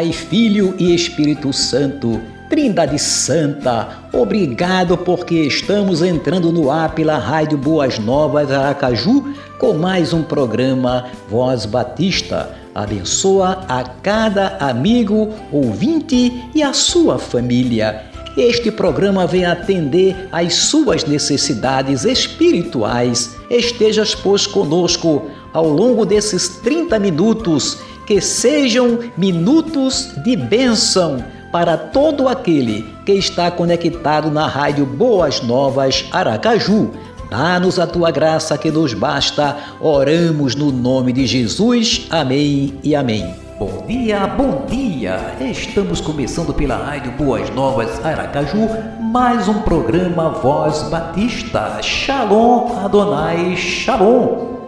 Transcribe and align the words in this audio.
Pai, 0.00 0.12
Filho 0.12 0.74
e 0.78 0.94
Espírito 0.94 1.52
Santo, 1.52 2.22
Trindade 2.48 2.98
Santa, 2.98 4.08
obrigado 4.14 4.96
porque 4.96 5.34
estamos 5.42 6.00
entrando 6.00 6.50
no 6.50 6.70
ar 6.70 6.94
pela 6.94 7.18
Rádio 7.18 7.58
Boas 7.58 7.98
Novas 7.98 8.50
Aracaju 8.50 9.34
com 9.58 9.74
mais 9.74 10.14
um 10.14 10.22
programa 10.22 11.10
Voz 11.28 11.66
Batista. 11.66 12.48
Abençoa 12.74 13.62
a 13.68 13.84
cada 13.84 14.56
amigo, 14.56 15.34
ouvinte 15.52 16.48
e 16.54 16.62
a 16.62 16.72
sua 16.72 17.18
família. 17.18 18.04
Este 18.38 18.70
programa 18.70 19.26
vem 19.26 19.44
atender 19.44 20.16
às 20.32 20.54
suas 20.54 21.04
necessidades 21.04 22.06
espirituais. 22.06 23.36
Estejas, 23.50 24.14
pois, 24.14 24.46
conosco 24.46 25.26
ao 25.52 25.68
longo 25.68 26.06
desses 26.06 26.48
30 26.48 26.98
minutos 26.98 27.89
que 28.10 28.20
sejam 28.20 28.98
minutos 29.16 30.14
de 30.24 30.34
bênção 30.34 31.24
para 31.52 31.76
todo 31.76 32.26
aquele 32.26 32.92
que 33.06 33.12
está 33.12 33.52
conectado 33.52 34.32
na 34.32 34.48
rádio 34.48 34.84
Boas 34.84 35.40
Novas 35.42 36.04
Aracaju. 36.10 36.90
Dá-nos 37.30 37.78
a 37.78 37.86
tua 37.86 38.10
graça 38.10 38.58
que 38.58 38.68
nos 38.68 38.94
basta. 38.94 39.56
Oramos 39.80 40.56
no 40.56 40.72
nome 40.72 41.12
de 41.12 41.24
Jesus. 41.24 42.08
Amém 42.10 42.74
e 42.82 42.96
amém. 42.96 43.32
Bom 43.60 43.84
dia, 43.86 44.26
bom 44.26 44.66
dia! 44.68 45.36
Estamos 45.40 46.00
começando 46.00 46.52
pela 46.52 46.78
Rádio 46.78 47.12
Boas 47.12 47.48
Novas 47.50 48.04
Aracaju 48.04 48.68
mais 49.00 49.46
um 49.46 49.60
programa 49.60 50.30
Voz 50.30 50.82
Batista. 50.90 51.80
Shalom 51.80 52.76
Adonai 52.84 53.56
Shalom! 53.56 54.59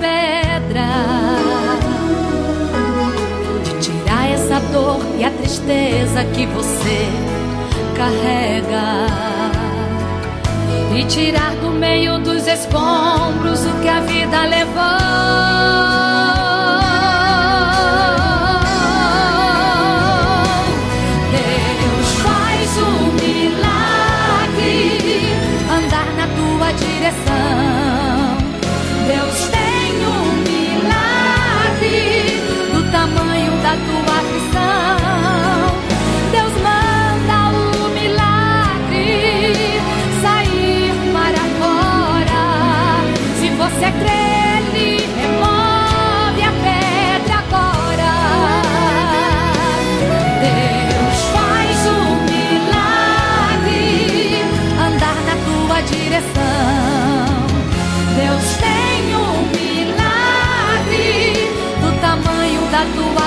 pedra 0.00 0.86
de 3.64 3.80
tirar 3.80 4.30
essa 4.30 4.60
dor 4.72 5.00
e 5.18 5.24
a 5.24 5.30
tristeza 5.30 6.24
que 6.34 6.46
você 6.46 7.08
carrega 7.96 9.06
e 10.96 11.04
tirar 11.04 11.54
do 11.56 11.70
meio 11.70 12.18
dos 12.18 12.46
escombros 12.46 13.64
o 13.66 13.80
que 13.82 13.88
a 13.88 14.00
vida 14.00 14.44
levou. 14.44 16.13
또 62.96 63.23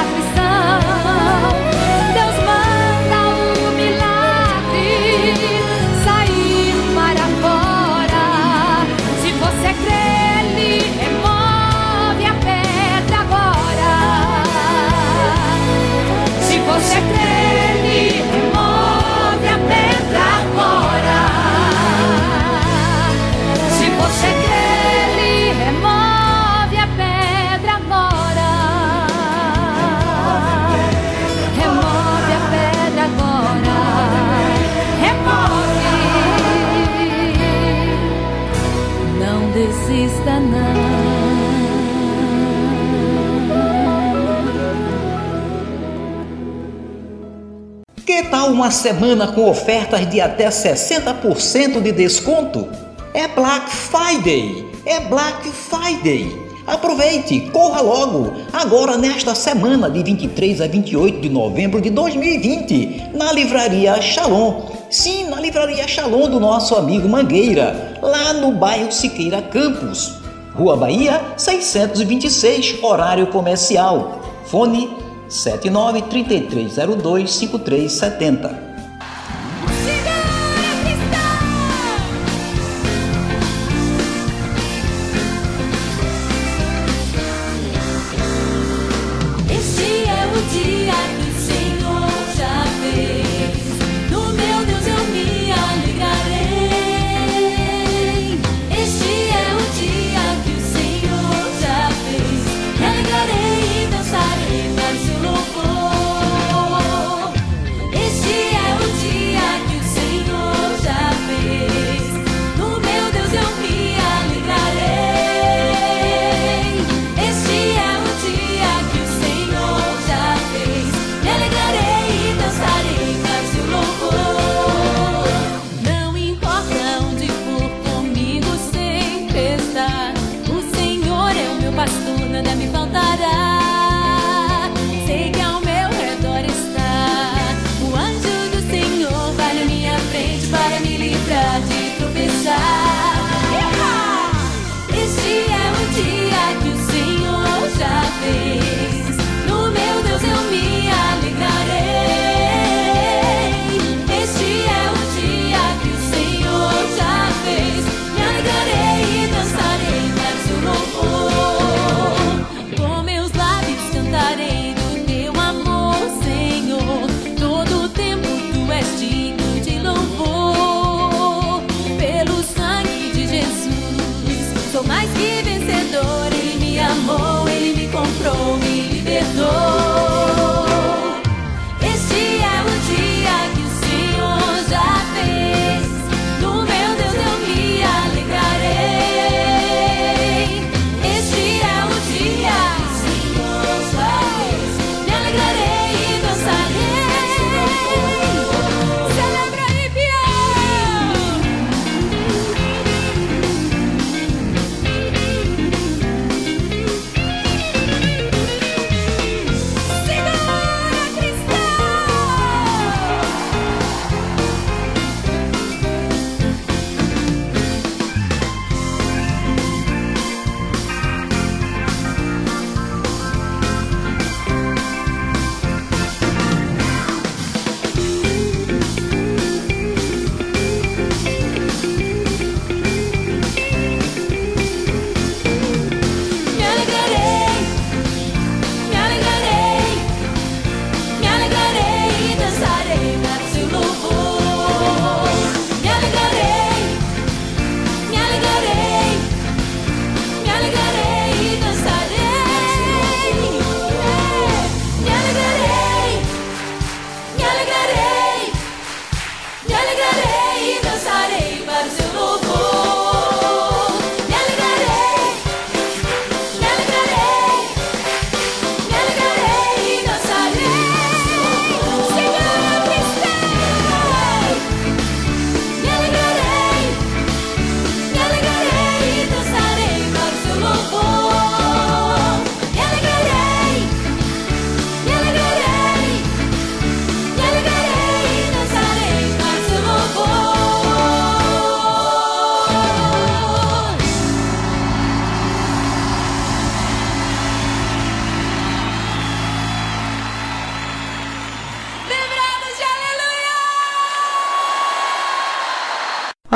uma 48.68 48.72
semana 48.72 49.28
com 49.28 49.50
ofertas 49.50 50.10
de 50.10 50.20
até 50.20 50.50
60% 50.50 51.82
de 51.82 51.94
desconto? 51.94 52.68
É 53.14 53.26
Black 53.26 53.70
Friday! 53.72 54.70
É 54.86 55.00
Black 55.00 55.50
Friday! 55.50 56.38
Aproveite, 56.68 57.50
corra 57.54 57.80
logo, 57.80 58.34
agora 58.52 58.98
nesta 58.98 59.34
semana 59.34 59.90
de 59.90 60.04
23 60.04 60.60
a 60.60 60.68
28 60.68 61.22
de 61.22 61.30
novembro 61.30 61.80
de 61.80 61.90
2020, 61.90 63.12
na 63.14 63.32
Livraria 63.32 64.02
Shalom. 64.02 64.64
Sim, 64.90 65.30
na 65.30 65.40
Livraria 65.40 65.88
Shalom 65.88 66.30
do 66.30 66.38
nosso 66.38 66.76
amigo 66.76 67.08
Mangueira, 67.08 67.98
lá 68.02 68.34
no 68.34 68.52
bairro 68.52 68.92
Siqueira 68.92 69.42
Campos. 69.44 70.16
Rua 70.54 70.76
Bahia, 70.76 71.22
626, 71.38 72.84
horário 72.84 73.28
comercial. 73.28 74.20
Fone 74.48 75.07
79 75.30 76.02
3302 76.10 77.28
5370. 77.28 78.67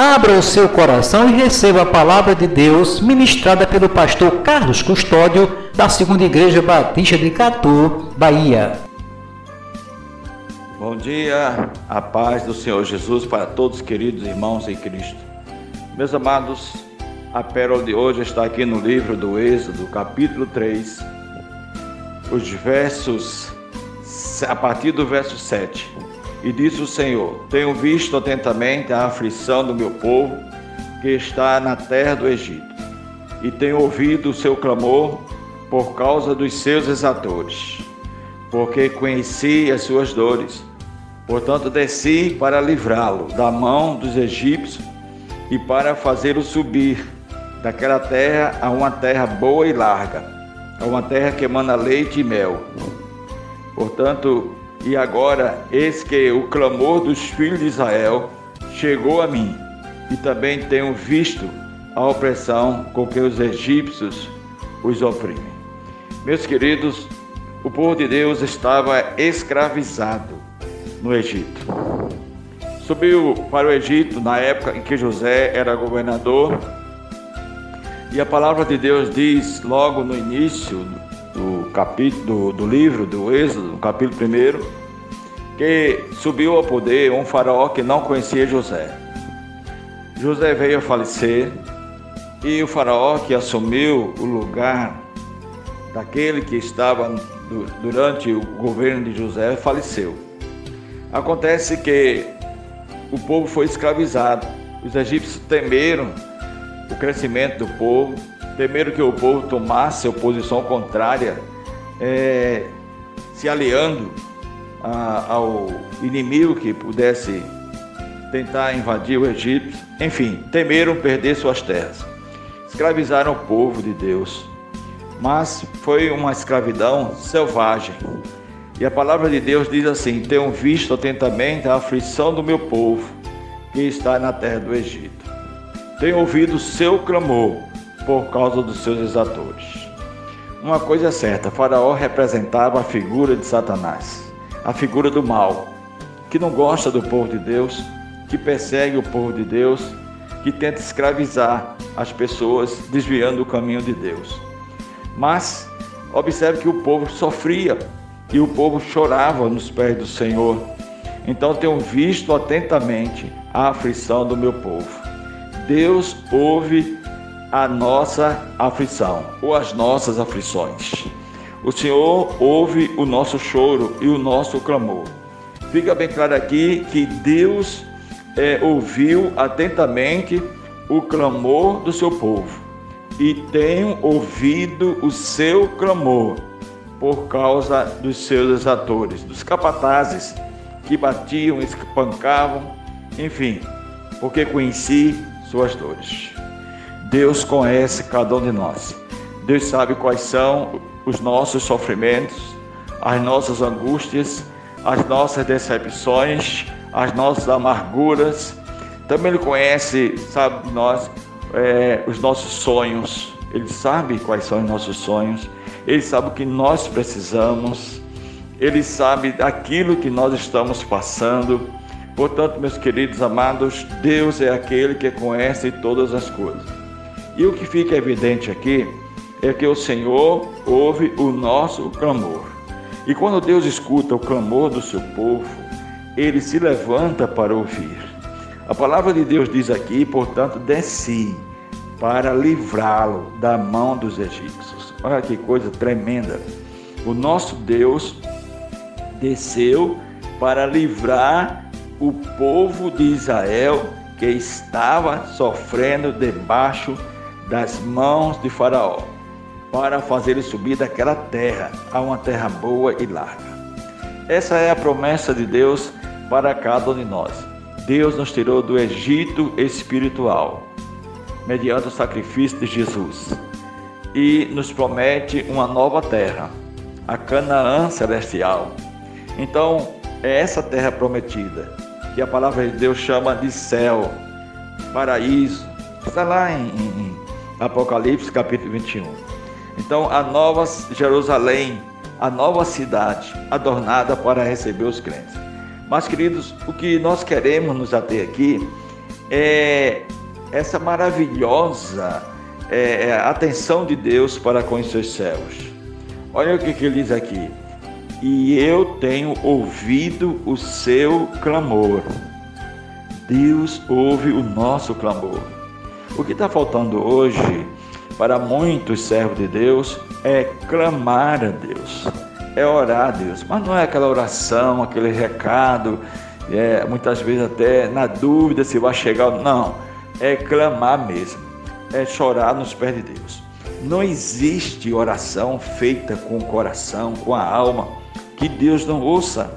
Abra 0.02 0.34
o 0.34 0.42
seu 0.42 0.68
coração 0.68 1.30
e 1.30 1.34
receba 1.34 1.84
a 1.84 1.86
palavra 1.86 2.34
de 2.34 2.48
Deus 2.48 3.00
ministrada 3.00 3.68
pelo 3.68 3.88
pastor 3.88 4.42
Carlos 4.42 4.82
Custódio, 4.82 5.56
da 5.76 5.90
Segunda 5.90 6.24
Igreja 6.24 6.60
Batista 6.60 7.16
de 7.20 7.30
Catu, 7.30 8.10
Bahia. 8.18 8.80
Bom 10.80 10.96
dia, 10.96 11.70
a 11.88 12.02
paz 12.02 12.42
do 12.42 12.54
Senhor 12.56 12.84
Jesus 12.84 13.28
para 13.28 13.46
todos 13.46 13.80
queridos 13.80 14.26
irmãos 14.26 14.68
em 14.68 14.76
Cristo. 14.76 15.18
Meus 15.96 16.16
amados, 16.16 16.74
a 17.32 17.44
pérola 17.44 17.84
de 17.84 17.94
hoje 17.94 18.24
está 18.24 18.44
aqui 18.44 18.66
no 18.66 18.80
livro 18.80 19.16
do 19.16 19.38
Êxodo, 19.38 19.86
capítulo 19.86 20.48
3, 20.48 20.98
os 22.32 22.50
versos 22.50 23.54
a 24.50 24.56
partir 24.56 24.94
do 24.94 25.06
verso 25.06 25.38
7. 25.38 26.01
E 26.44 26.52
disse 26.52 26.82
o 26.82 26.88
Senhor: 26.88 27.46
Tenho 27.50 27.74
visto 27.74 28.18
atentamente 28.18 28.92
a 28.92 29.06
aflição 29.06 29.64
do 29.66 29.76
meu 29.76 29.92
povo 29.92 30.36
que 31.02 31.10
está 31.10 31.60
na 31.60 31.76
terra 31.76 32.16
do 32.16 32.28
Egito, 32.28 32.74
e 33.42 33.52
tenho 33.52 33.80
ouvido 33.80 34.30
o 34.30 34.34
seu 34.34 34.56
clamor 34.56 35.20
por 35.70 35.96
causa 35.96 36.36
dos 36.36 36.54
seus 36.54 36.88
exatores, 36.88 37.80
porque 38.50 38.90
conheci 38.90 39.72
as 39.72 39.84
suas 39.84 40.14
dores. 40.14 40.64
Portanto, 41.26 41.70
desci 41.70 42.36
para 42.38 42.60
livrá-lo 42.60 43.28
da 43.34 43.50
mão 43.50 43.96
dos 43.96 44.18
egípcios 44.18 44.84
e 45.50 45.58
para 45.58 45.96
fazê-lo 45.96 46.42
subir 46.42 47.08
daquela 47.64 48.00
terra 48.00 48.58
a 48.62 48.70
uma 48.70 48.92
terra 48.92 49.26
boa 49.26 49.68
e 49.68 49.72
larga, 49.72 50.24
a 50.80 50.86
uma 50.86 51.02
terra 51.02 51.32
que 51.32 51.46
emana 51.46 51.76
leite 51.76 52.20
e 52.20 52.24
mel. 52.24 52.62
Portanto, 53.76 54.56
e 54.84 54.96
agora, 54.96 55.60
eis 55.72 56.04
que 56.04 56.32
o 56.32 56.48
clamor 56.48 57.02
dos 57.02 57.20
filhos 57.20 57.60
de 57.60 57.66
Israel 57.66 58.30
chegou 58.74 59.22
a 59.22 59.28
mim, 59.28 59.56
e 60.10 60.18
também 60.18 60.64
tenho 60.64 60.94
visto 60.94 61.48
a 61.96 62.08
opressão 62.08 62.86
com 62.94 63.06
que 63.06 63.20
os 63.20 63.40
egípcios 63.40 64.28
os 64.84 65.02
oprimem. 65.02 65.52
Meus 66.26 66.46
queridos, 66.46 67.08
o 67.64 67.70
povo 67.70 67.96
de 67.96 68.08
Deus 68.08 68.42
estava 68.42 69.14
escravizado 69.18 70.34
no 71.02 71.16
Egito. 71.16 71.62
Subiu 72.82 73.36
para 73.52 73.68
o 73.68 73.72
Egito 73.72 74.20
na 74.20 74.38
época 74.38 74.76
em 74.76 74.82
que 74.82 74.98
José 74.98 75.52
era 75.56 75.76
governador, 75.76 76.60
e 78.12 78.20
a 78.20 78.26
palavra 78.26 78.66
de 78.66 78.78
Deus 78.78 79.14
diz 79.14 79.62
logo 79.64 80.04
no 80.04 80.18
início 80.18 80.86
capítulo 81.72 82.52
do, 82.52 82.54
do 82.54 82.68
livro 82.68 83.06
do 83.06 83.34
Êxodo, 83.34 83.78
capítulo 83.78 84.16
1, 84.16 85.58
que 85.58 86.04
subiu 86.14 86.56
ao 86.56 86.64
poder 86.64 87.12
um 87.12 87.26
faraó 87.26 87.70
que 87.70 87.82
não 87.82 88.02
conhecia 88.02 88.46
José. 88.46 88.98
José 90.20 90.54
veio 90.54 90.78
a 90.78 90.82
falecer 90.82 91.52
e 92.44 92.62
o 92.62 92.68
faraó 92.68 93.20
que 93.20 93.34
assumiu 93.34 94.14
o 94.20 94.26
lugar 94.26 95.02
daquele 95.94 96.42
que 96.42 96.56
estava 96.56 97.16
durante 97.82 98.32
o 98.32 98.42
governo 98.42 99.06
de 99.06 99.18
José 99.18 99.56
faleceu. 99.56 100.16
Acontece 101.12 101.78
que 101.78 102.26
o 103.12 103.20
povo 103.20 103.48
foi 103.48 103.66
escravizado. 103.66 104.48
Os 104.84 104.96
egípcios 104.96 105.42
temeram 105.48 106.12
o 106.90 106.96
crescimento 106.96 107.66
do 107.66 107.68
povo, 107.78 108.16
temeram 108.58 108.92
que 108.92 109.02
o 109.02 109.12
povo 109.12 109.48
tomasse 109.48 110.08
a 110.08 110.12
posição 110.12 110.64
contrária, 110.64 111.38
é, 112.02 112.66
se 113.36 113.48
aliando 113.48 114.12
a, 114.84 115.32
ao 115.32 115.70
inimigo 116.02 116.56
que 116.56 116.74
pudesse 116.74 117.44
tentar 118.32 118.74
invadir 118.74 119.20
o 119.20 119.30
Egito. 119.30 119.78
Enfim, 120.00 120.44
temeram 120.52 120.96
perder 120.96 121.36
suas 121.36 121.62
terras. 121.62 122.04
Escravizaram 122.68 123.34
o 123.34 123.40
povo 123.46 123.84
de 123.84 123.94
Deus. 123.94 124.50
Mas 125.22 125.64
foi 125.84 126.10
uma 126.10 126.32
escravidão 126.32 127.16
selvagem. 127.16 127.94
E 128.80 128.86
a 128.86 128.90
palavra 128.90 129.30
de 129.30 129.40
Deus 129.40 129.70
diz 129.70 129.86
assim: 129.86 130.22
Tenho 130.22 130.50
visto 130.50 130.96
atentamente 130.96 131.68
a 131.68 131.76
aflição 131.76 132.34
do 132.34 132.42
meu 132.42 132.58
povo 132.58 133.08
que 133.72 133.82
está 133.82 134.18
na 134.18 134.34
terra 134.34 134.60
do 134.60 134.74
Egito. 134.74 135.30
Tenho 136.00 136.18
ouvido 136.18 136.56
o 136.56 136.60
seu 136.60 136.98
clamor 136.98 137.58
por 138.08 138.26
causa 138.32 138.64
dos 138.64 138.84
seus 138.84 138.98
exatores. 139.00 139.81
Uma 140.64 140.80
coisa 140.80 141.08
é 141.08 141.12
certa: 141.12 141.50
Faraó 141.50 141.94
representava 141.94 142.80
a 142.80 142.84
figura 142.84 143.36
de 143.36 143.46
Satanás, 143.46 144.32
a 144.64 144.72
figura 144.72 145.10
do 145.10 145.24
mal, 145.24 145.68
que 146.30 146.38
não 146.38 146.52
gosta 146.52 146.92
do 146.92 147.02
povo 147.02 147.30
de 147.30 147.40
Deus, 147.40 147.84
que 148.30 148.38
persegue 148.38 148.96
o 148.96 149.04
povo 149.04 149.34
de 149.34 149.44
Deus, 149.44 149.82
que 150.44 150.52
tenta 150.52 150.80
escravizar 150.80 151.76
as 151.98 152.12
pessoas, 152.12 152.78
desviando 152.92 153.42
o 153.42 153.46
caminho 153.46 153.82
de 153.82 153.94
Deus. 153.94 154.40
Mas 155.18 155.68
observe 156.14 156.62
que 156.62 156.70
o 156.70 156.82
povo 156.84 157.10
sofria 157.10 157.78
e 158.32 158.40
o 158.40 158.48
povo 158.48 158.80
chorava 158.80 159.50
nos 159.50 159.72
pés 159.72 159.98
do 159.98 160.06
Senhor. 160.06 160.62
Então 161.28 161.56
tenho 161.56 161.80
visto 161.80 162.34
atentamente 162.34 163.32
a 163.52 163.70
aflição 163.70 164.28
do 164.28 164.38
meu 164.38 164.54
povo. 164.54 164.88
Deus 165.68 166.16
ouve 166.32 167.01
a 167.52 167.68
nossa 167.68 168.48
aflição 168.58 169.26
ou 169.42 169.54
as 169.54 169.74
nossas 169.74 170.20
aflições. 170.20 171.06
O 171.64 171.72
Senhor 171.72 172.42
ouve 172.42 172.90
o 172.98 173.06
nosso 173.06 173.38
choro 173.38 173.96
e 174.02 174.08
o 174.08 174.18
nosso 174.18 174.60
clamor. 174.62 175.04
Fica 175.72 175.94
bem 175.94 176.08
claro 176.08 176.34
aqui 176.34 176.86
que 176.92 177.06
Deus 177.06 177.86
é, 178.38 178.60
ouviu 178.62 179.32
atentamente 179.38 180.42
o 180.90 181.02
clamor 181.02 181.82
do 181.82 181.92
seu 181.92 182.12
povo 182.12 182.60
e 183.20 183.36
tenho 183.52 183.98
ouvido 184.02 184.98
o 185.06 185.12
seu 185.12 185.68
clamor 185.78 186.38
por 187.00 187.28
causa 187.28 187.86
dos 188.02 188.18
seus 188.18 188.62
exatores, 188.62 189.24
dos 189.24 189.44
capatazes 189.44 190.36
que 190.86 190.98
batiam, 190.98 191.60
espancavam, 191.60 192.76
enfim, 193.18 193.60
porque 194.20 194.46
conheci 194.46 195.16
suas 195.50 195.76
dores. 195.76 196.41
Deus 197.12 197.44
conhece 197.44 198.06
cada 198.06 198.38
um 198.38 198.42
de 198.42 198.54
nós. 198.54 198.96
Deus 199.44 199.66
sabe 199.66 199.96
quais 199.96 200.22
são 200.22 200.80
os 201.06 201.20
nossos 201.20 201.62
sofrimentos, 201.62 202.56
as 203.02 203.22
nossas 203.22 203.62
angústias, 203.62 204.46
as 204.86 205.06
nossas 205.10 205.46
decepções, 205.46 206.66
as 206.94 207.14
nossas 207.14 207.50
amarguras. 207.50 208.58
Também 209.10 209.34
Ele 209.34 209.40
conhece, 209.40 210.18
sabe 210.30 210.72
nós, 210.72 211.12
é, 211.54 212.02
os 212.08 212.18
nossos 212.18 212.50
sonhos. 212.54 213.34
Ele 213.54 213.68
sabe 213.68 214.18
quais 214.18 214.46
são 214.46 214.64
os 214.64 214.70
nossos 214.70 214.96
sonhos. 214.96 215.50
Ele 215.86 216.02
sabe 216.02 216.30
o 216.30 216.32
que 216.32 216.46
nós 216.46 216.88
precisamos, 216.88 218.02
Ele 218.58 218.82
sabe 218.82 219.36
aquilo 219.40 219.98
que 219.98 220.10
nós 220.10 220.34
estamos 220.34 220.82
passando. 220.82 221.70
Portanto, 222.16 222.58
meus 222.58 222.78
queridos 222.78 223.22
amados, 223.22 223.84
Deus 224.02 224.40
é 224.40 224.50
aquele 224.50 224.96
que 224.96 225.12
conhece 225.12 225.74
todas 225.74 226.14
as 226.14 226.30
coisas. 226.30 226.81
E 227.38 227.46
o 227.46 227.54
que 227.54 227.66
fica 227.66 227.96
evidente 227.96 228.52
aqui 228.52 228.88
é 229.42 229.54
que 229.54 229.66
o 229.66 229.76
Senhor 229.76 230.48
ouve 230.66 231.14
o 231.18 231.32
nosso 231.32 231.90
clamor. 231.92 232.46
E 233.08 233.16
quando 233.16 233.42
Deus 233.42 233.66
escuta 233.66 234.16
o 234.16 234.20
clamor 234.20 234.70
do 234.70 234.82
seu 234.82 235.02
povo, 235.16 235.50
ele 236.16 236.40
se 236.40 236.60
levanta 236.60 237.28
para 237.28 237.56
ouvir. 237.56 237.98
A 238.68 238.76
palavra 238.76 239.14
de 239.14 239.26
Deus 239.26 239.50
diz 239.50 239.70
aqui, 239.70 240.06
portanto, 240.06 240.60
desci 240.60 241.36
para 242.00 242.34
livrá-lo 242.34 243.32
da 243.40 243.58
mão 243.58 243.98
dos 243.98 244.20
egípcios. 244.20 244.94
Olha 245.04 245.22
que 245.22 245.36
coisa 245.36 245.70
tremenda. 245.72 246.40
O 247.06 247.14
nosso 247.14 247.56
Deus 247.56 248.16
desceu 249.20 249.98
para 250.40 250.66
livrar 250.66 251.72
o 252.00 252.12
povo 252.38 252.92
de 252.92 253.04
Israel 253.04 253.86
que 254.18 254.28
estava 254.28 255.26
sofrendo 255.28 256.12
debaixo 256.12 256.96
das 257.52 257.82
mãos 257.82 258.42
de 258.42 258.50
Faraó, 258.50 259.04
para 259.74 260.00
fazer 260.00 260.32
ele 260.32 260.42
subir 260.42 260.78
daquela 260.78 261.14
terra 261.14 261.70
a 261.92 262.00
uma 262.00 262.18
terra 262.18 262.48
boa 262.48 262.96
e 262.98 263.06
larga. 263.06 263.44
Essa 264.30 264.56
é 264.56 264.72
a 264.72 264.76
promessa 264.76 265.34
de 265.34 265.46
Deus 265.46 265.92
para 266.30 266.56
cada 266.56 266.92
um 266.92 266.96
de 266.96 267.04
nós. 267.04 267.32
Deus 267.86 268.16
nos 268.16 268.32
tirou 268.32 268.62
do 268.62 268.80
Egito 268.80 269.54
espiritual 269.58 270.64
mediante 271.46 271.90
o 271.90 271.92
sacrifício 271.92 272.58
de 272.58 272.68
Jesus. 272.68 273.38
E 274.16 274.46
nos 274.52 274.72
promete 274.72 275.46
uma 275.50 275.68
nova 275.68 276.02
terra, 276.02 276.50
a 277.06 277.18
Canaã 277.18 277.90
celestial. 277.90 278.72
Então, 279.38 279.90
é 280.24 280.40
essa 280.40 280.64
terra 280.64 280.92
prometida, 280.92 281.76
que 282.16 282.22
a 282.22 282.28
palavra 282.28 282.70
de 282.70 282.78
Deus 282.78 282.98
chama 282.98 283.36
de 283.36 283.52
céu, 283.52 284.10
paraíso. 284.94 285.70
Está 286.06 286.24
lá 286.24 286.52
em, 286.52 286.68
em 286.68 287.12
Apocalipse 287.62 288.32
capítulo 288.32 288.72
21. 288.72 289.06
Então, 289.78 290.10
a 290.10 290.24
nova 290.24 290.66
Jerusalém, 290.96 291.80
a 292.20 292.28
nova 292.28 292.66
cidade, 292.66 293.32
adornada 293.52 294.16
para 294.16 294.44
receber 294.44 294.86
os 294.86 295.00
crentes. 295.00 295.36
Mas, 295.88 296.08
queridos, 296.08 296.56
o 296.68 296.74
que 296.74 296.98
nós 296.98 297.24
queremos 297.24 297.78
nos 297.78 297.94
ater 297.94 298.28
aqui 298.28 298.68
é 299.30 300.02
essa 300.52 300.80
maravilhosa 300.80 302.24
é, 302.72 303.10
é, 303.10 303.14
atenção 303.14 303.86
de 303.86 303.96
Deus 303.96 304.40
para 304.40 304.64
com 304.64 304.80
os 304.80 304.90
seus 304.90 305.14
céus. 305.14 305.70
Olha 306.34 306.56
o 306.56 306.58
que, 306.60 306.74
que 306.74 306.86
ele 306.86 307.04
diz 307.04 307.12
aqui. 307.12 307.52
E 308.24 308.58
eu 308.58 308.98
tenho 309.00 309.36
ouvido 309.44 310.42
o 310.48 310.58
seu 310.58 311.28
clamor. 311.44 312.02
Deus 313.30 313.80
ouve 313.88 314.32
o 314.32 314.42
nosso 314.42 314.96
clamor. 314.96 315.61
O 316.18 316.24
que 316.24 316.34
está 316.34 316.50
faltando 316.50 317.06
hoje 317.06 317.66
para 318.18 318.38
muitos 318.38 319.02
servos 319.02 319.38
de 319.38 319.48
Deus 319.48 320.00
é 320.24 320.44
clamar 320.68 321.44
a 321.44 321.50
Deus, 321.50 322.08
é 322.56 322.66
orar 322.66 323.08
a 323.08 323.12
Deus, 323.12 323.44
mas 323.48 323.66
não 323.66 323.76
é 323.76 323.84
aquela 323.84 324.08
oração, 324.08 324.84
aquele 324.84 325.12
recado, 325.12 326.00
é, 326.52 326.86
muitas 326.86 327.22
vezes 327.22 327.44
até 327.44 327.88
na 327.88 328.08
dúvida 328.08 328.64
se 328.64 328.78
vai 328.78 328.94
chegar 328.94 329.28
ou 329.28 329.42
não, 329.42 329.76
é 330.20 330.36
clamar 330.36 331.08
mesmo, 331.08 331.40
é 331.94 332.06
chorar 332.06 332.54
nos 332.54 332.74
pés 332.74 332.96
de 332.96 333.02
Deus. 333.02 333.42
Não 333.82 334.04
existe 334.04 334.94
oração 334.94 335.58
feita 335.58 336.16
com 336.16 336.38
o 336.38 336.46
coração, 336.46 337.14
com 337.14 337.34
a 337.34 337.44
alma, 337.44 337.88
que 338.38 338.48
Deus 338.48 338.86
não 338.86 339.02
ouça. 339.02 339.50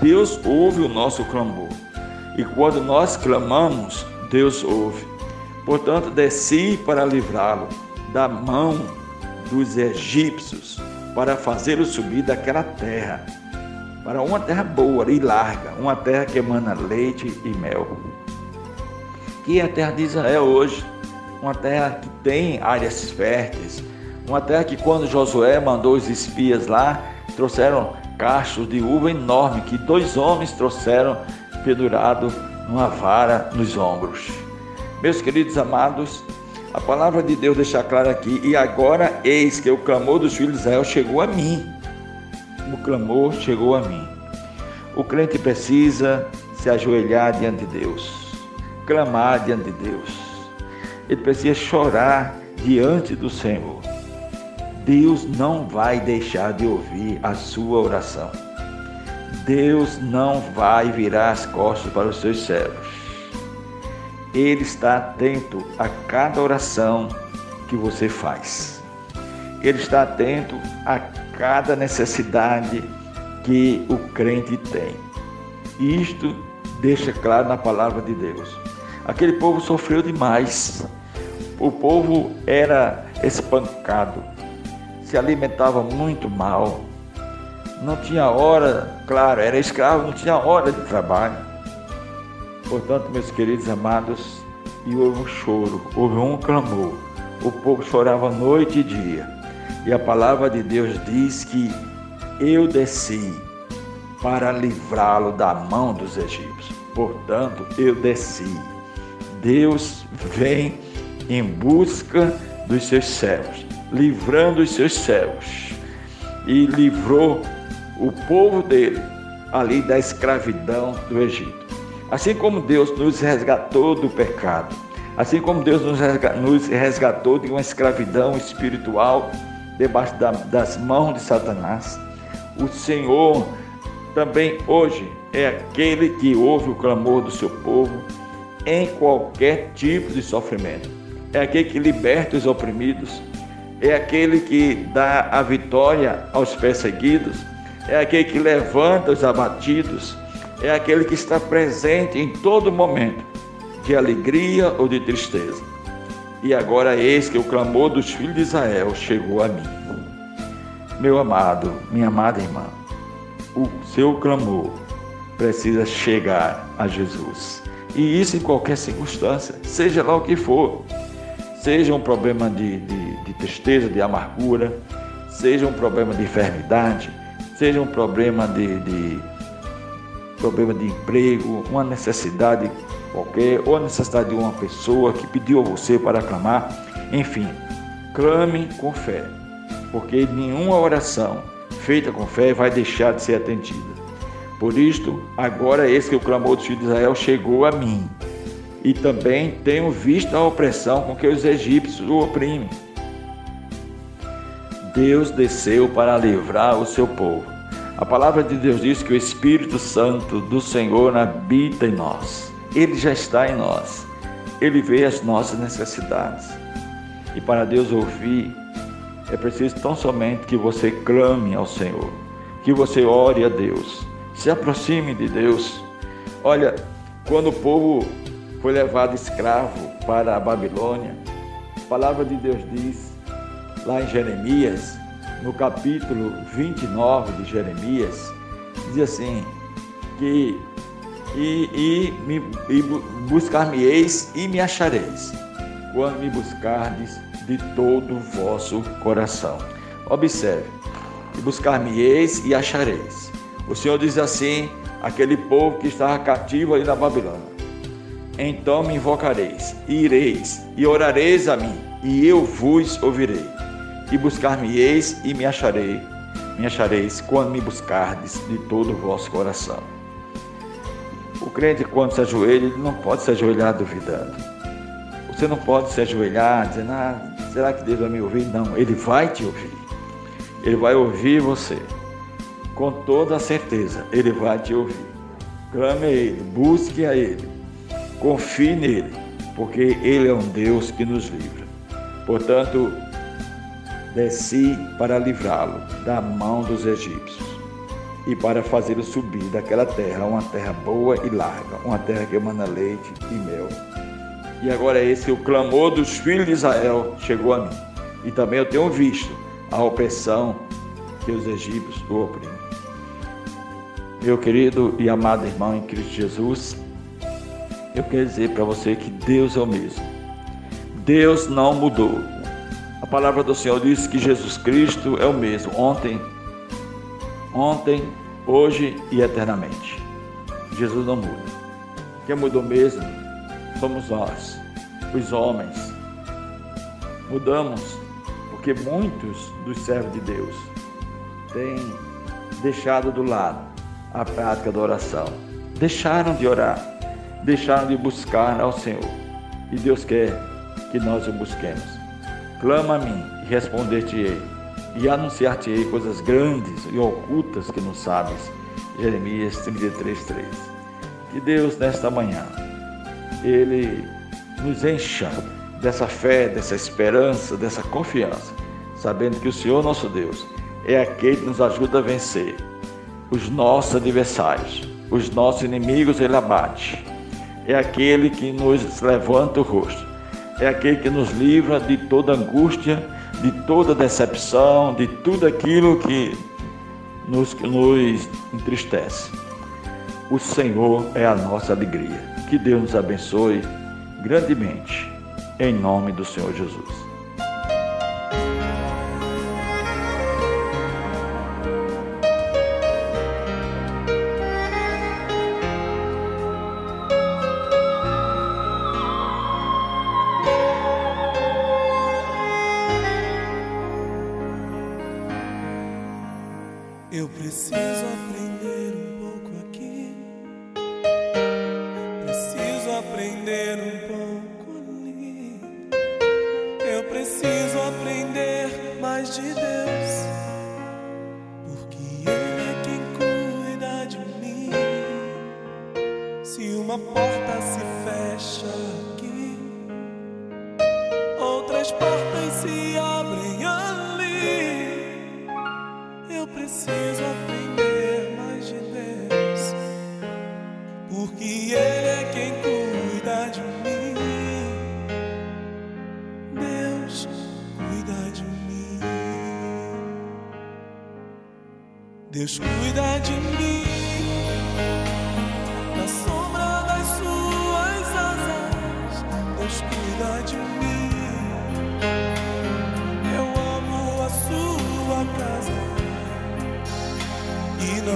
Deus 0.00 0.40
ouve 0.44 0.80
o 0.82 0.88
nosso 0.88 1.24
clamor. 1.26 1.68
E 2.38 2.44
quando 2.44 2.82
nós 2.82 3.16
clamamos, 3.16 4.06
Deus 4.30 4.64
ouve. 4.64 5.15
Portanto, 5.66 6.10
desci 6.10 6.78
para 6.86 7.04
livrá-lo 7.04 7.68
da 8.12 8.28
mão 8.28 8.80
dos 9.50 9.76
egípcios, 9.76 10.80
para 11.12 11.36
fazê-lo 11.36 11.84
subir 11.84 12.22
daquela 12.22 12.62
terra, 12.62 13.26
para 14.04 14.22
uma 14.22 14.38
terra 14.38 14.62
boa 14.62 15.10
e 15.10 15.18
larga, 15.18 15.72
uma 15.76 15.96
terra 15.96 16.24
que 16.24 16.38
emana 16.38 16.72
leite 16.72 17.26
e 17.44 17.48
mel. 17.48 17.98
Que 19.44 19.58
é 19.58 19.64
a 19.64 19.68
terra 19.68 19.90
de 19.90 20.04
Israel 20.04 20.44
hoje, 20.44 20.84
uma 21.42 21.54
terra 21.54 21.98
que 22.00 22.08
tem 22.22 22.60
áreas 22.62 23.10
férteis, 23.10 23.82
uma 24.28 24.40
terra 24.40 24.62
que 24.62 24.76
quando 24.76 25.08
Josué 25.08 25.58
mandou 25.58 25.96
os 25.96 26.08
espias 26.08 26.68
lá, 26.68 27.02
trouxeram 27.34 27.94
cachos 28.16 28.68
de 28.68 28.80
uva 28.80 29.10
enorme 29.10 29.62
que 29.62 29.76
dois 29.78 30.16
homens 30.16 30.52
trouxeram 30.52 31.18
pendurado 31.64 32.32
numa 32.68 32.86
vara 32.86 33.50
nos 33.52 33.76
ombros. 33.76 34.45
Meus 35.06 35.22
queridos 35.22 35.56
amados, 35.56 36.24
a 36.74 36.80
palavra 36.80 37.22
de 37.22 37.36
Deus 37.36 37.56
deixa 37.56 37.80
claro 37.80 38.10
aqui, 38.10 38.40
e 38.42 38.56
agora 38.56 39.20
eis 39.22 39.60
que 39.60 39.70
o 39.70 39.78
clamor 39.78 40.18
dos 40.18 40.34
filhos 40.34 40.54
de 40.54 40.58
Israel 40.62 40.82
chegou 40.82 41.20
a 41.20 41.28
mim. 41.28 41.64
O 42.72 42.76
clamor 42.78 43.32
chegou 43.34 43.76
a 43.76 43.82
mim. 43.82 44.04
O 44.96 45.04
crente 45.04 45.38
precisa 45.38 46.26
se 46.56 46.68
ajoelhar 46.68 47.38
diante 47.38 47.64
de 47.66 47.78
Deus, 47.78 48.36
clamar 48.84 49.44
diante 49.44 49.70
de 49.70 49.90
Deus. 49.90 50.10
Ele 51.08 51.22
precisa 51.22 51.54
chorar 51.54 52.34
diante 52.64 53.14
do 53.14 53.30
Senhor. 53.30 53.80
Deus 54.84 55.24
não 55.24 55.68
vai 55.68 56.00
deixar 56.00 56.52
de 56.52 56.66
ouvir 56.66 57.20
a 57.22 57.32
sua 57.32 57.78
oração. 57.78 58.32
Deus 59.44 60.00
não 60.02 60.40
vai 60.52 60.90
virar 60.90 61.30
as 61.30 61.46
costas 61.46 61.92
para 61.92 62.08
os 62.08 62.20
seus 62.20 62.44
servos. 62.44 62.96
Ele 64.36 64.62
está 64.62 64.98
atento 64.98 65.66
a 65.78 65.88
cada 65.88 66.42
oração 66.42 67.08
que 67.68 67.74
você 67.74 68.06
faz. 68.06 68.82
Ele 69.62 69.78
está 69.78 70.02
atento 70.02 70.54
a 70.84 70.98
cada 71.38 71.74
necessidade 71.74 72.84
que 73.44 73.86
o 73.88 73.96
crente 74.10 74.58
tem. 74.58 74.94
Isto 75.80 76.36
deixa 76.82 77.14
claro 77.14 77.48
na 77.48 77.56
palavra 77.56 78.02
de 78.02 78.14
Deus. 78.14 78.54
Aquele 79.06 79.32
povo 79.34 79.58
sofreu 79.58 80.02
demais. 80.02 80.86
O 81.58 81.70
povo 81.70 82.32
era 82.46 83.06
espancado, 83.22 84.22
se 85.02 85.16
alimentava 85.16 85.82
muito 85.82 86.28
mal, 86.28 86.84
não 87.80 87.96
tinha 87.96 88.28
hora, 88.28 88.94
claro, 89.06 89.40
era 89.40 89.58
escravo, 89.58 90.02
não 90.02 90.12
tinha 90.12 90.36
hora 90.36 90.70
de 90.70 90.82
trabalho. 90.82 91.45
Portanto, 92.68 93.10
meus 93.10 93.30
queridos 93.30 93.68
amados, 93.68 94.44
e 94.84 94.94
houve 94.94 95.20
um 95.20 95.26
choro, 95.26 95.82
houve 95.94 96.16
um 96.16 96.36
clamor. 96.36 96.94
O 97.42 97.50
povo 97.50 97.82
chorava 97.82 98.30
noite 98.30 98.80
e 98.80 98.82
dia. 98.82 99.26
E 99.84 99.92
a 99.92 99.98
palavra 99.98 100.48
de 100.50 100.62
Deus 100.62 100.98
diz 101.04 101.44
que 101.44 101.70
eu 102.40 102.66
desci 102.66 103.32
para 104.20 104.50
livrá-lo 104.50 105.32
da 105.32 105.54
mão 105.54 105.92
dos 105.92 106.16
egípcios. 106.16 106.76
Portanto, 106.94 107.66
eu 107.78 107.94
desci. 107.94 108.58
Deus 109.42 110.04
vem 110.34 110.78
em 111.28 111.42
busca 111.42 112.36
dos 112.66 112.88
seus 112.88 113.06
céus, 113.06 113.66
livrando 113.92 114.62
os 114.62 114.70
seus 114.70 114.94
céus. 114.94 115.72
E 116.46 116.66
livrou 116.66 117.42
o 117.98 118.12
povo 118.26 118.62
dele 118.62 119.00
ali 119.52 119.82
da 119.82 119.98
escravidão 119.98 120.94
do 121.08 121.20
Egito. 121.20 121.75
Assim 122.10 122.34
como 122.34 122.60
Deus 122.60 122.96
nos 122.96 123.20
resgatou 123.20 123.94
do 123.96 124.08
pecado, 124.08 124.74
assim 125.16 125.40
como 125.40 125.64
Deus 125.64 125.82
nos 125.82 125.98
resgatou 126.68 127.36
de 127.36 127.50
uma 127.50 127.60
escravidão 127.60 128.36
espiritual 128.36 129.30
debaixo 129.76 130.14
das 130.46 130.76
mãos 130.76 131.14
de 131.14 131.20
Satanás, 131.20 131.98
o 132.60 132.68
Senhor 132.68 133.44
também 134.14 134.56
hoje 134.68 135.10
é 135.32 135.48
aquele 135.48 136.10
que 136.20 136.34
ouve 136.36 136.70
o 136.70 136.74
clamor 136.76 137.22
do 137.22 137.30
seu 137.30 137.50
povo 137.50 138.00
em 138.64 138.86
qualquer 138.98 139.72
tipo 139.74 140.12
de 140.12 140.22
sofrimento. 140.22 140.88
É 141.32 141.40
aquele 141.40 141.70
que 141.70 141.78
liberta 141.78 142.36
os 142.36 142.46
oprimidos, 142.46 143.20
é 143.80 143.94
aquele 143.94 144.40
que 144.40 144.74
dá 144.94 145.28
a 145.30 145.42
vitória 145.42 146.24
aos 146.32 146.54
perseguidos, 146.54 147.36
é 147.88 147.98
aquele 147.98 148.24
que 148.24 148.38
levanta 148.38 149.10
os 149.10 149.24
abatidos 149.24 150.16
é 150.62 150.70
aquele 150.70 151.04
que 151.04 151.14
está 151.14 151.38
presente 151.38 152.18
em 152.18 152.28
todo 152.28 152.72
momento, 152.72 153.24
de 153.84 153.94
alegria 153.94 154.74
ou 154.78 154.88
de 154.88 155.00
tristeza. 155.00 155.62
E 156.42 156.54
agora 156.54 156.96
eis 156.96 157.28
que 157.28 157.38
o 157.38 157.44
clamor 157.44 157.90
dos 157.90 158.12
filhos 158.12 158.34
de 158.34 158.42
Israel 158.42 158.94
chegou 158.94 159.42
a 159.42 159.48
mim. 159.48 159.62
Meu 161.00 161.18
amado, 161.18 161.72
minha 161.90 162.08
amada 162.08 162.40
irmã, 162.40 162.64
o 163.54 163.68
seu 163.94 164.14
clamor 164.14 164.70
precisa 165.36 165.84
chegar 165.84 166.68
a 166.78 166.86
Jesus. 166.86 167.62
E 167.94 168.20
isso 168.20 168.36
em 168.36 168.40
qualquer 168.40 168.76
circunstância, 168.76 169.54
seja 169.62 170.02
lá 170.02 170.16
o 170.16 170.20
que 170.20 170.36
for. 170.36 170.84
Seja 171.60 171.94
um 171.94 172.00
problema 172.00 172.48
de, 172.48 172.78
de, 172.80 173.24
de 173.24 173.34
tristeza, 173.34 173.88
de 173.88 174.00
amargura, 174.00 174.78
seja 175.30 175.66
um 175.66 175.72
problema 175.72 176.14
de 176.14 176.22
enfermidade, 176.22 177.10
seja 177.58 177.80
um 177.80 177.86
problema 177.86 178.46
de, 178.46 178.78
de 178.80 179.20
problema 180.36 180.74
de 180.74 180.86
emprego, 180.86 181.64
uma 181.70 181.84
necessidade 181.84 182.70
qualquer, 183.12 183.60
ou 183.64 183.76
a 183.76 183.80
necessidade 183.80 184.28
de 184.28 184.34
uma 184.34 184.52
pessoa 184.52 185.12
que 185.12 185.26
pediu 185.26 185.60
a 185.60 185.64
você 185.64 185.98
para 185.98 186.22
clamar, 186.22 186.68
enfim, 187.12 187.48
clame 188.14 188.68
com 188.78 188.92
fé, 188.92 189.24
porque 189.90 190.26
nenhuma 190.26 190.78
oração 190.78 191.42
feita 191.80 192.12
com 192.12 192.26
fé 192.26 192.52
vai 192.52 192.70
deixar 192.70 193.14
de 193.14 193.22
ser 193.22 193.36
atendida. 193.36 193.96
Por 194.60 194.76
isto, 194.76 195.22
agora 195.36 195.88
esse 195.88 196.10
que 196.10 196.16
o 196.16 196.20
clamor 196.20 196.56
do 196.56 196.62
filho 196.62 196.78
de 196.78 196.84
Israel 196.84 197.14
chegou 197.14 197.64
a 197.64 197.72
mim, 197.72 198.08
e 198.84 198.92
também 198.92 199.52
tenho 199.64 199.90
visto 199.90 200.36
a 200.36 200.46
opressão 200.46 201.02
com 201.02 201.16
que 201.16 201.26
os 201.26 201.44
egípcios 201.44 202.08
o 202.08 202.18
oprimem. 202.18 202.70
Deus 204.94 205.30
desceu 205.30 205.88
para 205.88 206.16
livrar 206.16 206.78
o 206.78 206.86
seu 206.86 207.06
povo 207.06 207.55
a 207.98 208.04
palavra 208.04 208.42
de 208.42 208.56
Deus 208.56 208.82
diz 208.82 209.02
que 209.02 209.14
o 209.14 209.16
Espírito 209.16 209.78
Santo 209.78 210.38
do 210.40 210.60
Senhor 210.60 211.16
habita 211.16 211.86
em 211.86 211.92
nós. 211.92 212.52
Ele 212.74 212.94
já 212.94 213.12
está 213.12 213.48
em 213.48 213.56
nós. 213.56 214.06
Ele 214.60 214.82
vê 214.82 215.06
as 215.06 215.22
nossas 215.22 215.58
necessidades. 215.58 216.46
E 217.34 217.40
para 217.40 217.64
Deus 217.64 217.90
ouvir, 217.90 218.54
é 219.32 219.36
preciso 219.36 219.76
tão 219.76 219.96
somente 219.96 220.44
que 220.44 220.58
você 220.58 220.90
clame 220.90 221.54
ao 221.54 221.66
Senhor, 221.66 222.12
que 222.62 222.72
você 222.72 223.02
ore 223.02 223.44
a 223.44 223.48
Deus, 223.48 224.06
se 224.34 224.50
aproxime 224.50 225.14
de 225.14 225.28
Deus. 225.28 225.82
Olha, 226.44 226.74
quando 227.26 227.48
o 227.48 227.52
povo 227.52 228.06
foi 228.60 228.72
levado 228.72 229.14
escravo 229.14 229.90
para 230.06 230.36
a 230.36 230.40
Babilônia, 230.40 231.16
a 231.76 231.88
palavra 231.88 232.26
de 232.26 232.36
Deus 232.36 232.58
diz 232.72 233.12
lá 233.86 234.02
em 234.02 234.08
Jeremias 234.08 234.98
no 235.42 235.52
capítulo 235.52 236.32
29 236.54 237.32
de 237.42 237.50
Jeremias, 237.50 238.32
diz 238.92 239.02
assim: 239.02 239.44
que 240.18 240.58
e, 241.34 241.68
e, 241.74 242.14
me, 242.26 242.42
e 242.68 242.82
buscar-me-eis 243.28 244.30
e 244.34 244.48
me 244.48 244.60
achareis, 244.60 245.32
quando 245.92 246.20
me 246.20 246.30
buscardes 246.30 247.20
de 247.46 247.58
todo 247.74 248.16
o 248.16 248.20
vosso 248.20 248.82
coração. 249.02 249.58
Observe, 250.08 250.64
e 251.36 251.40
buscar-me-eis 251.40 252.44
e 252.44 252.54
achareis. 252.54 253.30
O 253.68 253.74
Senhor 253.74 253.98
diz 253.98 254.16
assim, 254.16 254.70
aquele 255.02 255.36
povo 255.36 255.78
que 255.78 255.88
estava 255.88 256.18
cativo 256.18 256.74
ali 256.74 256.84
na 256.84 256.96
Babilônia. 256.96 257.56
então 258.38 258.82
me 258.82 258.94
invocareis, 258.94 259.74
e 259.88 260.04
ireis, 260.04 260.62
e 260.76 260.86
orareis 260.86 261.48
a 261.48 261.56
mim, 261.56 261.78
e 262.02 262.26
eu 262.26 262.44
vos 262.44 263.02
ouvirei. 263.02 263.55
E 264.10 264.18
buscar-me-eis 264.18 265.20
e 265.24 265.34
me 265.34 265.44
acharei, 265.44 266.00
me 266.58 266.66
achareis 266.66 267.20
quando 267.20 267.50
me 267.50 267.60
buscardes 267.60 268.40
de 268.48 268.58
todo 268.68 268.92
o 268.92 268.96
vosso 268.96 269.30
coração. 269.30 269.82
O 271.40 271.50
crente, 271.50 271.84
quando 271.84 272.12
se 272.12 272.20
ajoelha, 272.20 272.66
ele 272.66 272.78
não 272.78 272.94
pode 272.94 273.22
se 273.22 273.30
ajoelhar 273.30 273.74
duvidando. 273.74 274.34
Você 275.28 275.46
não 275.46 275.56
pode 275.56 275.90
se 275.90 276.00
ajoelhar 276.00 276.68
dizendo, 276.68 276.92
ah, 276.92 277.20
será 277.52 277.72
que 277.72 277.84
Deus 277.84 278.00
vai 278.00 278.08
me 278.08 278.20
ouvir? 278.20 278.44
Não, 278.46 278.76
ele 278.76 278.94
vai 278.94 279.28
te 279.28 279.44
ouvir. 279.44 279.72
Ele 280.62 280.76
vai 280.76 280.94
ouvir 280.94 281.40
você. 281.40 281.78
Com 282.74 282.90
toda 282.90 283.36
a 283.36 283.40
certeza, 283.40 284.04
ele 284.12 284.32
vai 284.32 284.58
te 284.58 284.74
ouvir. 284.74 285.06
Clame 285.72 286.06
a 286.06 286.10
ele, 286.10 286.42
busque 286.54 287.04
a 287.04 287.14
ele 287.14 287.56
Confie 288.20 288.74
nele, 288.74 289.12
porque 289.54 289.96
ele 290.02 290.28
é 290.28 290.34
um 290.34 290.48
Deus 290.48 290.90
que 290.90 291.04
nos 291.04 291.28
livra. 291.28 291.66
Portanto, 292.24 292.90
desci 294.16 294.74
para 294.96 295.18
livrá-lo 295.18 295.78
da 296.06 296.22
mão 296.22 296.62
dos 296.62 296.86
egípcios 296.86 297.46
e 298.26 298.34
para 298.34 298.62
fazê-lo 298.62 299.02
subir 299.02 299.44
daquela 299.50 299.84
terra, 299.84 300.24
uma 300.24 300.42
terra 300.42 300.72
boa 300.72 301.16
e 301.24 301.28
larga, 301.28 301.76
uma 301.84 301.98
terra 301.98 302.24
que 302.24 302.34
emana 302.34 302.64
leite 302.64 303.12
e 303.30 303.34
mel. 303.34 303.68
E 304.62 304.70
agora 304.70 305.00
esse 305.00 305.30
o 305.30 305.36
clamor 305.36 305.90
dos 305.90 306.16
filhos 306.16 306.46
de 306.46 306.52
Israel 306.52 307.14
chegou 307.20 307.52
a 307.52 307.66
mim. 307.66 307.76
E 308.24 308.32
também 308.32 308.58
eu 308.58 308.66
tenho 308.66 308.88
visto 308.88 309.30
a 309.70 309.84
opressão 309.84 310.56
que 311.24 311.30
os 311.30 311.46
egípcios 311.46 312.02
o 312.08 312.24
oprimem. 312.24 312.56
Meu 314.22 314.38
querido 314.38 314.94
e 314.98 315.10
amado 315.10 315.46
irmão 315.46 315.76
em 315.76 315.82
Cristo 315.82 316.10
Jesus, 316.10 316.76
eu 317.94 318.02
quero 318.02 318.26
dizer 318.26 318.50
para 318.50 318.64
você 318.64 318.96
que 318.96 319.10
Deus 319.10 319.56
é 319.56 319.60
o 319.60 319.66
mesmo. 319.66 320.02
Deus 321.04 321.48
não 321.48 321.74
mudou. 321.74 322.35
A 323.06 323.08
palavra 323.08 323.44
do 323.44 323.54
Senhor 323.54 323.78
diz 323.80 324.08
que 324.08 324.18
Jesus 324.18 324.58
Cristo 324.58 325.16
é 325.20 325.24
o 325.24 325.32
mesmo, 325.32 325.72
ontem, 325.78 326.20
ontem, 327.54 328.02
hoje 328.44 329.00
e 329.12 329.20
eternamente. 329.20 330.02
Jesus 330.76 331.06
não 331.06 331.14
muda. 331.16 331.44
Quem 332.26 332.34
mudou 332.34 332.62
mesmo 332.62 333.02
somos 333.78 334.08
nós, 334.08 334.58
os 335.14 335.32
homens. 335.32 335.94
Mudamos 337.30 337.96
porque 338.50 338.74
muitos 338.74 339.52
dos 339.64 339.78
servos 339.78 340.12
de 340.12 340.20
Deus 340.20 340.54
têm 341.52 341.76
deixado 342.60 343.12
do 343.12 343.22
lado 343.22 343.60
a 344.12 344.24
prática 344.24 344.72
da 344.72 344.80
oração. 344.80 345.26
Deixaram 345.78 346.34
de 346.34 346.46
orar 346.46 346.96
deixaram 347.46 347.86
de 347.86 347.96
buscar 347.96 348.60
ao 348.60 348.72
Senhor. 348.72 349.08
E 349.70 349.76
Deus 349.76 350.04
quer 350.04 350.32
que 350.90 350.98
nós 350.98 351.28
o 351.28 351.32
busquemos. 351.32 351.95
Clama 352.60 352.96
a 352.96 352.98
mim 352.98 353.24
e 353.42 353.46
responder-te-ei, 353.46 354.40
e 354.96 355.08
anunciar-te-ei 355.08 355.84
coisas 355.86 356.20
grandes 356.20 356.86
e 356.90 356.98
ocultas 356.98 357.70
que 357.70 357.80
não 357.80 357.94
sabes. 357.94 358.50
Jeremias 358.98 359.58
33, 359.58 360.24
3. 360.24 360.46
Que 361.32 361.40
Deus, 361.40 361.76
nesta 361.78 362.10
manhã, 362.10 362.46
Ele 363.44 364.04
nos 364.62 364.84
encha 364.84 365.30
dessa 365.82 366.06
fé, 366.06 366.48
dessa 366.48 366.74
esperança, 366.74 367.56
dessa 367.56 367.82
confiança, 367.82 368.54
sabendo 368.96 369.38
que 369.38 369.48
o 369.48 369.52
Senhor 369.52 369.82
nosso 369.82 370.08
Deus 370.08 370.46
é 370.86 371.00
aquele 371.00 371.36
que 371.36 371.44
nos 371.44 371.60
ajuda 371.60 371.98
a 371.98 372.02
vencer 372.02 372.56
os 373.30 373.50
nossos 373.50 373.96
adversários, 373.96 374.88
os 375.10 375.28
nossos 375.30 375.62
inimigos, 375.62 376.20
Ele 376.20 376.36
abate 376.36 377.04
é 377.66 377.74
aquele 377.74 378.30
que 378.30 378.52
nos 378.52 379.00
levanta 379.00 379.60
o 379.60 379.62
rosto, 379.62 380.05
é 380.60 380.68
aquele 380.68 380.96
que 380.96 381.10
nos 381.10 381.30
livra 381.32 381.78
de 381.78 381.96
toda 381.96 382.32
angústia, 382.32 383.02
de 383.42 383.50
toda 383.66 383.94
decepção, 383.94 384.94
de 384.94 385.06
tudo 385.06 385.46
aquilo 385.46 385.98
que 386.00 386.36
nos, 387.28 387.54
nos 387.54 388.28
entristece. 388.52 389.30
O 390.30 390.38
Senhor 390.38 391.06
é 391.14 391.26
a 391.26 391.34
nossa 391.34 391.72
alegria. 391.72 392.34
Que 392.48 392.58
Deus 392.58 392.82
nos 392.82 392.94
abençoe 392.96 393.62
grandemente, 394.22 395.10
em 395.58 395.72
nome 395.72 396.12
do 396.12 396.24
Senhor 396.24 396.52
Jesus. 396.54 397.05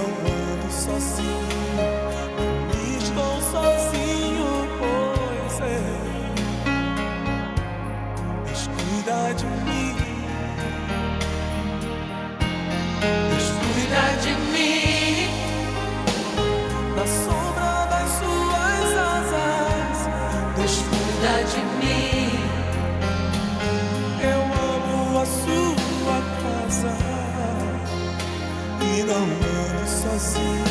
Não 0.01 0.53
ando 0.53 0.71
sozinho, 0.71 1.60
ando 30.21 30.70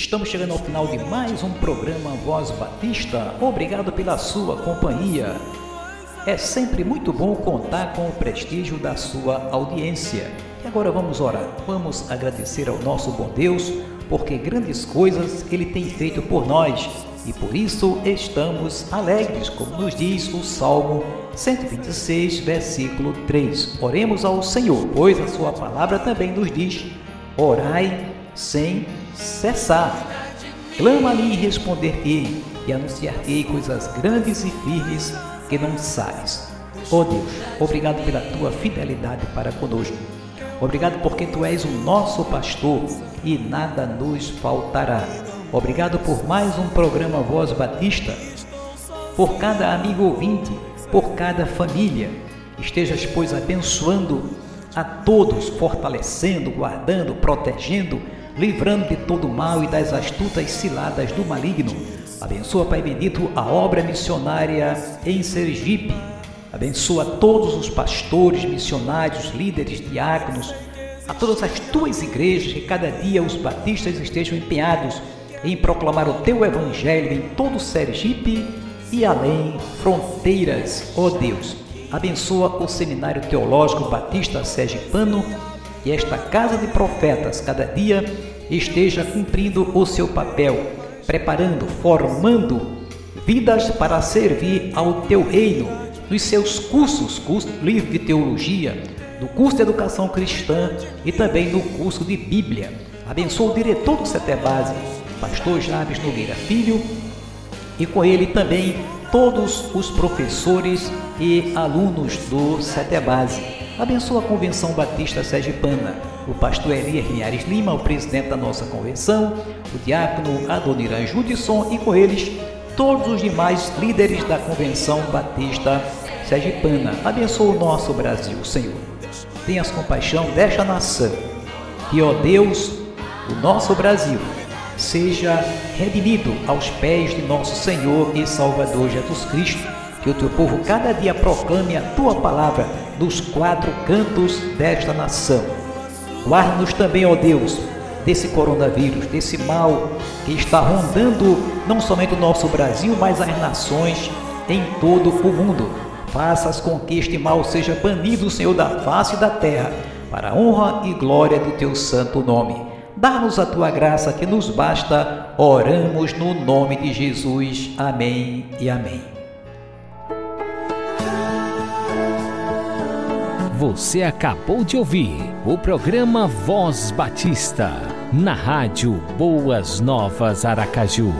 Estamos 0.00 0.30
chegando 0.30 0.52
ao 0.52 0.58
final 0.58 0.86
de 0.86 0.98
mais 0.98 1.42
um 1.42 1.50
programa 1.50 2.10
Voz 2.24 2.50
Batista. 2.52 3.34
Obrigado 3.38 3.92
pela 3.92 4.16
sua 4.16 4.56
companhia. 4.56 5.36
É 6.26 6.38
sempre 6.38 6.82
muito 6.82 7.12
bom 7.12 7.36
contar 7.36 7.92
com 7.92 8.08
o 8.08 8.12
prestígio 8.12 8.78
da 8.78 8.96
sua 8.96 9.50
audiência. 9.52 10.32
E 10.64 10.66
agora 10.66 10.90
vamos 10.90 11.20
orar. 11.20 11.46
Vamos 11.66 12.10
agradecer 12.10 12.66
ao 12.68 12.78
nosso 12.78 13.10
bom 13.10 13.30
Deus, 13.36 13.70
porque 14.08 14.38
grandes 14.38 14.86
coisas 14.86 15.44
ele 15.52 15.66
tem 15.66 15.84
feito 15.84 16.22
por 16.22 16.48
nós 16.48 16.88
e 17.26 17.32
por 17.34 17.54
isso 17.54 17.98
estamos 18.02 18.90
alegres, 18.90 19.50
como 19.50 19.76
nos 19.76 19.94
diz 19.94 20.32
o 20.32 20.42
Salmo 20.42 21.04
126, 21.36 22.38
versículo 22.40 23.12
3. 23.26 23.78
Oremos 23.82 24.24
ao 24.24 24.42
Senhor, 24.42 24.88
pois 24.94 25.20
a 25.20 25.28
sua 25.28 25.52
palavra 25.52 25.98
também 25.98 26.32
nos 26.32 26.50
diz: 26.50 26.86
orai 27.36 28.09
sem 28.34 28.86
cessar. 29.14 30.06
Clama-lhe 30.76 31.32
e 31.32 31.36
responder-te-ei, 31.36 32.42
e 32.66 32.72
anunciar-te-ei 32.72 33.44
coisas 33.44 33.86
grandes 34.00 34.44
e 34.44 34.50
firmes 34.50 35.12
que 35.48 35.58
não 35.58 35.76
sabes. 35.76 36.48
Ó 36.90 37.00
oh 37.00 37.04
Deus, 37.04 37.28
obrigado 37.58 38.04
pela 38.04 38.20
tua 38.20 38.50
fidelidade 38.50 39.26
para 39.34 39.52
conosco. 39.52 39.96
Obrigado 40.60 41.00
porque 41.02 41.26
tu 41.26 41.44
és 41.44 41.64
o 41.64 41.68
nosso 41.68 42.24
pastor 42.26 42.84
e 43.24 43.38
nada 43.38 43.86
nos 43.86 44.28
faltará. 44.28 45.06
Obrigado 45.52 45.98
por 45.98 46.24
mais 46.26 46.58
um 46.58 46.68
programa 46.68 47.20
Voz 47.20 47.52
Batista, 47.52 48.14
por 49.16 49.38
cada 49.38 49.74
amigo 49.74 50.04
ouvinte, 50.04 50.50
por 50.90 51.14
cada 51.14 51.46
família. 51.46 52.10
Estejas, 52.58 53.06
pois, 53.06 53.32
abençoando 53.32 54.30
a 54.74 54.84
todos, 54.84 55.48
fortalecendo, 55.48 56.50
guardando, 56.50 57.14
protegendo, 57.14 58.00
livrando 58.36 58.88
de 58.88 58.96
todo 58.96 59.28
mal 59.28 59.62
e 59.64 59.66
das 59.66 59.92
astutas 59.92 60.50
ciladas 60.50 61.10
do 61.12 61.24
maligno. 61.24 61.74
Abençoa, 62.20 62.66
Pai 62.66 62.82
bendito, 62.82 63.30
a 63.34 63.46
obra 63.46 63.82
missionária 63.82 64.76
em 65.04 65.22
Sergipe. 65.22 65.94
Abençoa 66.52 67.04
todos 67.04 67.54
os 67.54 67.70
pastores, 67.70 68.44
missionários, 68.44 69.32
líderes, 69.34 69.80
diáconos, 69.80 70.54
a 71.08 71.14
todas 71.14 71.42
as 71.42 71.58
tuas 71.58 72.02
igrejas, 72.02 72.52
que 72.52 72.60
cada 72.62 72.90
dia 72.90 73.22
os 73.22 73.36
batistas 73.36 73.98
estejam 73.98 74.36
empenhados 74.36 75.00
em 75.42 75.56
proclamar 75.56 76.08
o 76.08 76.14
teu 76.22 76.44
evangelho 76.44 77.12
em 77.12 77.28
todo 77.30 77.58
Sergipe 77.58 78.46
e 78.92 79.04
além 79.04 79.58
fronteiras, 79.82 80.92
ó 80.96 81.10
Deus. 81.10 81.56
Abençoa 81.92 82.62
o 82.62 82.68
Seminário 82.68 83.20
Teológico 83.22 83.90
Batista 83.90 84.44
Sergipano 84.44 85.24
e 85.84 85.90
esta 85.90 86.16
casa 86.16 86.56
de 86.56 86.68
profetas 86.68 87.40
cada 87.40 87.64
dia 87.64 88.04
esteja 88.48 89.02
cumprindo 89.04 89.76
o 89.76 89.84
seu 89.84 90.06
papel, 90.06 90.70
preparando, 91.04 91.66
formando 91.82 92.86
vidas 93.26 93.70
para 93.70 94.00
servir 94.00 94.70
ao 94.72 95.02
teu 95.02 95.28
reino, 95.28 95.68
nos 96.08 96.22
seus 96.22 96.60
cursos, 96.60 97.18
curso 97.18 97.48
livre 97.60 97.98
de 97.98 98.06
teologia, 98.06 98.80
no 99.20 99.26
curso 99.26 99.56
de 99.56 99.62
educação 99.62 100.08
cristã 100.08 100.70
e 101.04 101.10
também 101.10 101.50
no 101.50 101.60
curso 101.60 102.04
de 102.04 102.16
Bíblia. 102.16 102.72
Abençoa 103.08 103.50
o 103.50 103.54
diretor 103.54 103.96
do 103.96 104.06
Setebase, 104.06 104.74
pastor 105.20 105.60
Jabes 105.60 105.98
Nogueira 105.98 106.36
Filho, 106.36 106.80
e 107.80 107.84
com 107.84 108.04
ele 108.04 108.28
também 108.28 108.76
todos 109.10 109.74
os 109.74 109.90
professores 109.90 110.90
e 111.18 111.52
alunos 111.56 112.16
do 112.28 112.62
Setebase. 112.62 113.42
Abençoa 113.78 114.20
a 114.20 114.24
Convenção 114.24 114.72
Batista 114.72 115.24
Sergipana, 115.24 115.96
o 116.28 116.34
pastor 116.34 116.72
Elias 116.72 117.10
Linhares 117.10 117.44
Lima, 117.44 117.74
o 117.74 117.78
presidente 117.78 118.28
da 118.28 118.36
nossa 118.36 118.64
convenção, 118.66 119.34
o 119.74 119.78
diácono 119.84 120.50
Adoniran 120.50 121.06
Judson 121.06 121.68
e 121.72 121.78
com 121.78 121.94
eles 121.94 122.30
todos 122.76 123.08
os 123.08 123.20
demais 123.20 123.72
líderes 123.78 124.22
da 124.24 124.38
Convenção 124.38 125.00
Batista 125.10 125.82
Sergipana. 126.26 126.94
Abençoa 127.04 127.54
o 127.54 127.58
nosso 127.58 127.92
Brasil, 127.92 128.44
Senhor. 128.44 128.74
Tenhas 129.44 129.70
compaixão 129.70 130.30
desta 130.30 130.62
nação. 130.62 131.10
Que, 131.90 132.00
ó 132.00 132.12
Deus, 132.12 132.78
o 133.28 133.34
nosso 133.42 133.74
Brasil 133.74 134.20
seja 134.80 135.44
redimido 135.76 136.34
aos 136.46 136.70
pés 136.70 137.14
de 137.14 137.22
nosso 137.22 137.54
Senhor 137.54 138.12
e 138.14 138.26
Salvador 138.26 138.88
Jesus 138.88 139.24
Cristo. 139.26 139.62
Que 140.02 140.10
o 140.10 140.14
teu 140.14 140.30
povo 140.30 140.58
cada 140.64 140.92
dia 140.92 141.12
proclame 141.12 141.76
a 141.76 141.82
tua 141.94 142.14
palavra 142.14 142.66
dos 142.98 143.20
quatro 143.20 143.70
cantos 143.86 144.38
desta 144.56 144.94
nação. 144.94 145.44
Guarda-nos 146.26 146.72
também, 146.72 147.04
ó 147.04 147.14
Deus, 147.14 147.58
desse 148.04 148.28
coronavírus, 148.28 149.06
desse 149.06 149.36
mal 149.38 149.90
que 150.24 150.32
está 150.32 150.60
rondando 150.60 151.36
não 151.66 151.80
somente 151.80 152.14
o 152.14 152.18
nosso 152.18 152.48
Brasil, 152.48 152.96
mas 152.98 153.20
as 153.20 153.38
nações 153.38 154.10
em 154.48 154.64
todo 154.80 155.10
o 155.10 155.32
mundo. 155.32 155.70
Faças 156.08 156.60
com 156.60 156.78
que 156.80 156.98
este 156.98 157.18
mal 157.18 157.44
seja 157.44 157.78
banido, 157.80 158.30
Senhor, 158.30 158.54
da 158.54 158.80
face 158.80 159.16
da 159.16 159.30
terra, 159.30 159.70
para 160.10 160.30
a 160.30 160.34
honra 160.34 160.88
e 160.88 160.94
glória 160.94 161.38
do 161.38 161.52
teu 161.52 161.74
santo 161.76 162.20
nome. 162.20 162.69
Dá-nos 163.00 163.38
a 163.38 163.46
tua 163.46 163.70
graça 163.70 164.12
que 164.12 164.26
nos 164.26 164.50
basta. 164.50 165.34
Oramos 165.38 166.12
no 166.12 166.34
nome 166.34 166.76
de 166.76 166.92
Jesus. 166.92 167.70
Amém 167.78 168.44
e 168.60 168.68
amém. 168.68 169.00
Você 173.56 174.02
acabou 174.02 174.62
de 174.64 174.76
ouvir 174.76 175.16
o 175.46 175.56
programa 175.56 176.26
Voz 176.26 176.90
Batista, 176.90 177.72
na 178.12 178.34
rádio 178.34 179.02
Boas 179.16 179.80
Novas 179.80 180.44
Aracaju. 180.44 181.10